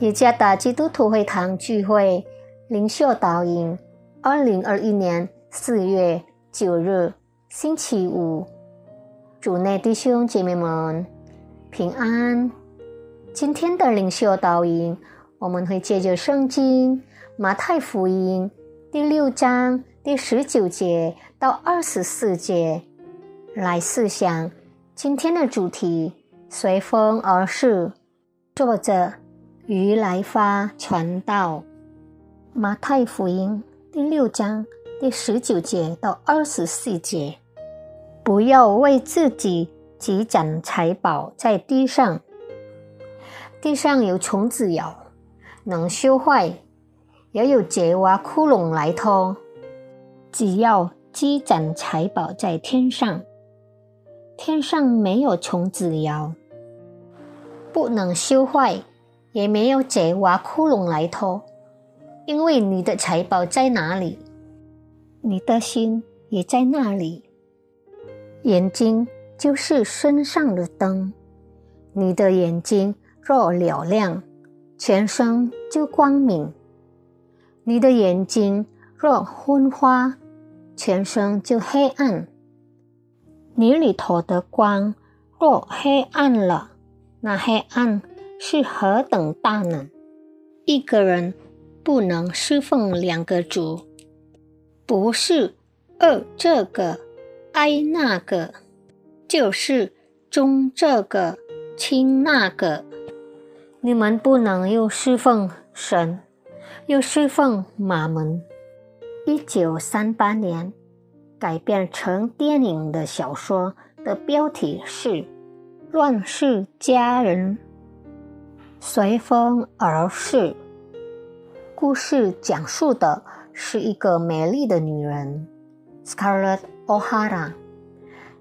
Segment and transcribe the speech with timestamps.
[0.00, 2.22] 耶加达基督徒会堂聚会
[2.68, 3.78] 灵修导引，
[4.20, 7.10] 二零二一年四月九日
[7.48, 8.46] 星期五，
[9.40, 11.06] 主内弟兄姐妹们
[11.70, 12.50] 平安。
[13.32, 14.94] 今天的灵修导引，
[15.38, 17.02] 我们会借着圣经
[17.38, 18.50] 马太福音
[18.92, 22.82] 第六章第十九节到二十四节
[23.54, 24.50] 来思想
[24.94, 26.12] 今天的主题：
[26.50, 27.92] 随风而逝。
[28.54, 29.14] 作者。
[29.66, 31.64] 于来发传道，
[32.52, 34.64] 马太福音第六章
[35.00, 37.36] 第十九节到二十四节，
[38.22, 42.20] 不要为自己积攒财宝在地上，
[43.60, 44.96] 地上有虫子咬，
[45.64, 46.48] 能修坏；
[47.32, 49.34] 也有贼挖窟窿来偷。
[50.30, 53.20] 只要积攒财宝在天上，
[54.36, 56.32] 天上没有虫子咬，
[57.72, 58.80] 不能修坏。
[59.36, 61.42] 也没有贼挖窟窿来偷，
[62.24, 64.18] 因为你的财宝在哪里，
[65.20, 67.22] 你的心也在那里。
[68.44, 69.06] 眼睛
[69.36, 71.12] 就是身上的灯，
[71.92, 74.22] 你的眼睛若了亮，
[74.78, 76.46] 全身就光明；
[77.64, 78.64] 你的眼睛
[78.96, 80.16] 若昏花，
[80.74, 82.26] 全身就黑暗。
[83.54, 84.94] 你里头的光
[85.38, 86.70] 若黑暗了，
[87.20, 88.00] 那黑暗。
[88.38, 89.88] 是何等大呢？
[90.64, 91.32] 一个人
[91.82, 93.80] 不能侍奉两个主，
[94.84, 95.54] 不是
[95.98, 97.00] 二这个
[97.52, 98.52] 爱那个，
[99.26, 99.92] 就是
[100.28, 101.38] 忠这个
[101.76, 102.84] 亲那个。
[103.80, 106.20] 你们不能又侍奉神，
[106.86, 108.42] 又侍奉马门。
[109.26, 110.72] 一九三八年
[111.38, 113.74] 改编成电影的小说
[114.04, 115.08] 的标题是
[115.90, 117.58] 《乱世佳人》。
[118.78, 120.54] 随风而逝。
[121.74, 123.22] 故事讲述的
[123.52, 125.48] 是一个美丽的女人
[126.04, 127.52] ，Scarlett O'Hara。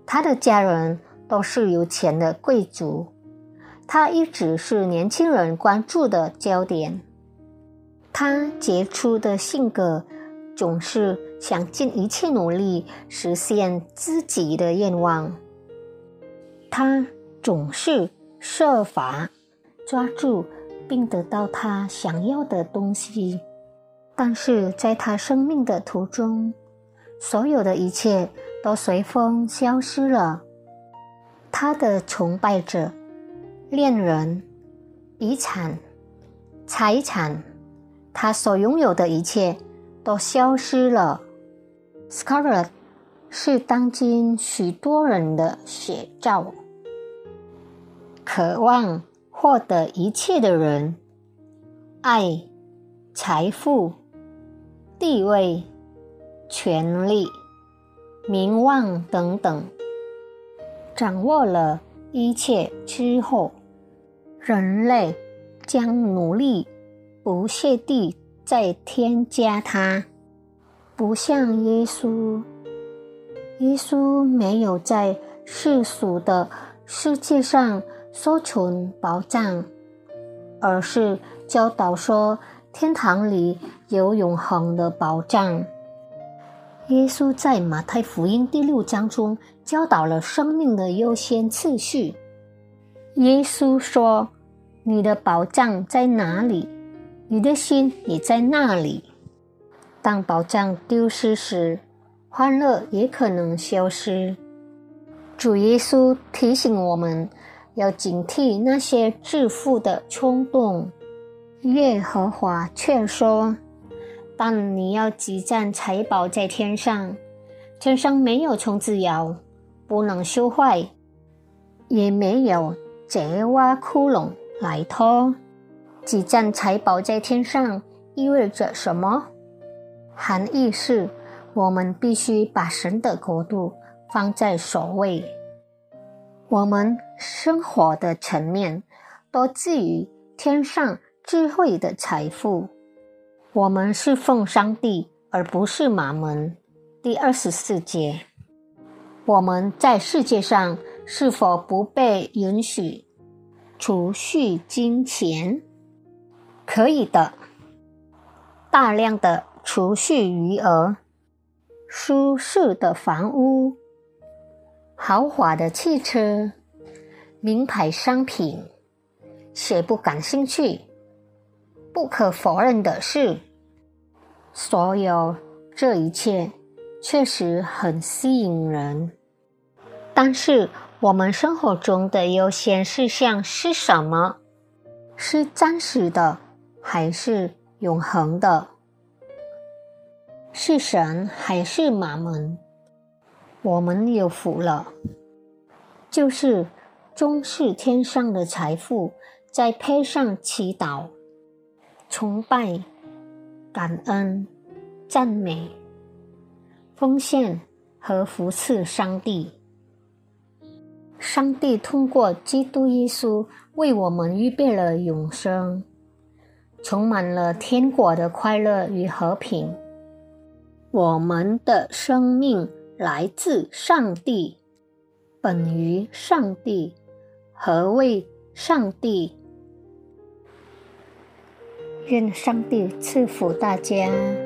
[0.05, 3.07] 她的家人都是有钱的贵族，
[3.87, 7.01] 她一直是年轻人关注的焦点。
[8.13, 10.05] 她杰出的性格
[10.55, 15.35] 总是想尽一切努力实现自己的愿望。
[16.69, 17.07] 她
[17.41, 18.09] 总是
[18.39, 19.29] 设法。
[19.85, 20.45] 抓住
[20.87, 23.39] 并得到他想要的东西，
[24.15, 26.53] 但是在他生命的途中，
[27.19, 28.29] 所有的一切
[28.63, 30.41] 都随风消失了。
[31.51, 32.91] 他的崇拜者、
[33.69, 34.43] 恋人、
[35.19, 35.77] 遗产、
[36.67, 37.43] 财产，
[38.13, 39.55] 他所拥有的一切
[40.03, 41.21] 都消失了。
[42.09, 42.67] Scarlett
[43.29, 46.51] 是当今许多人的写照，
[48.23, 49.01] 渴望。
[49.37, 50.95] 获得一切的人，
[52.01, 52.41] 爱、
[53.13, 53.91] 财富、
[54.97, 55.61] 地位、
[56.49, 57.27] 权力、
[58.29, 59.61] 名望等等，
[60.95, 61.81] 掌握了
[62.13, 63.51] 一切之后，
[64.39, 65.13] 人类
[65.65, 66.65] 将努力
[67.21, 68.15] 不懈地
[68.45, 70.05] 再添加它。
[70.95, 72.41] 不像耶稣，
[73.59, 76.49] 耶稣没有在世俗的
[76.85, 77.83] 世界上。
[78.17, 79.65] 收存宝藏，
[80.61, 82.39] 而是教导说
[82.71, 83.59] 天堂里
[83.89, 85.65] 有永恒的宝藏。
[86.87, 92.15] 耶稣在马太福音第六章中教导了生命的优先次序。
[93.15, 94.29] 耶稣说
[94.83, 96.69] ：“你的宝藏在哪里，
[97.27, 99.03] 你的心也在那里。”
[100.01, 101.77] 当宝藏丢失时，
[102.29, 104.37] 欢乐也可能消失。
[105.37, 107.29] 主耶稣提醒我们。
[107.75, 110.89] 要警惕那些致富的冲动。
[111.61, 113.55] 耶和华劝说：
[114.37, 117.15] 但你要积攒财宝在天上，
[117.79, 119.35] 天上没有虫子咬，
[119.87, 120.87] 不能修坏，
[121.87, 122.75] 也没有
[123.07, 124.29] 贼挖窟窿
[124.61, 125.33] 来偷。
[126.03, 127.81] 积攒财宝在天上
[128.13, 129.25] 意味着什么？
[130.13, 131.09] 含义是
[131.53, 133.73] 我们必须把神的国度
[134.13, 135.23] 放在首位。
[136.55, 138.81] 我们生活的层面
[139.29, 140.07] 都基于
[140.37, 142.69] 天上智慧的财富。
[143.51, 146.55] 我们是奉上帝，而不是马门。
[147.03, 148.21] 第二十四节，
[149.25, 153.03] 我们在世界上是否不被允许
[153.77, 155.61] 储蓄金钱？
[156.65, 157.33] 可以的，
[158.71, 160.95] 大量的储蓄余额，
[161.89, 163.75] 舒适的房屋。
[164.95, 166.51] 豪华的汽车、
[167.41, 168.63] 名牌商品，
[169.53, 170.81] 谁不感兴趣？
[171.93, 173.37] 不可否认的是，
[174.51, 175.35] 所有
[175.75, 176.49] 这一切
[177.01, 179.11] 确实很吸引人。
[180.13, 180.69] 但是，
[181.01, 184.37] 我们生活中的优先事项是什么？
[185.17, 186.37] 是暂时的，
[186.81, 188.67] 还是永恒的？
[190.51, 192.57] 是神还是马门？
[193.65, 194.85] 我们有福了，
[196.11, 196.67] 就是
[197.15, 199.11] 终是天上的财富，
[199.51, 201.07] 再配上祈祷、
[202.07, 202.79] 崇拜、
[203.73, 204.45] 感恩、
[205.07, 205.67] 赞美、
[206.95, 207.59] 奉献
[207.97, 209.51] 和服侍上帝。
[211.17, 215.83] 上帝通过基督耶稣为我们预备了永生，
[216.83, 219.75] 充满了天国的快乐与和平。
[220.91, 222.69] 我们的生命。
[222.97, 224.57] 来自上帝，
[225.41, 226.95] 本于上帝，
[227.51, 229.35] 何谓上帝？
[232.05, 234.44] 愿上帝赐福大家。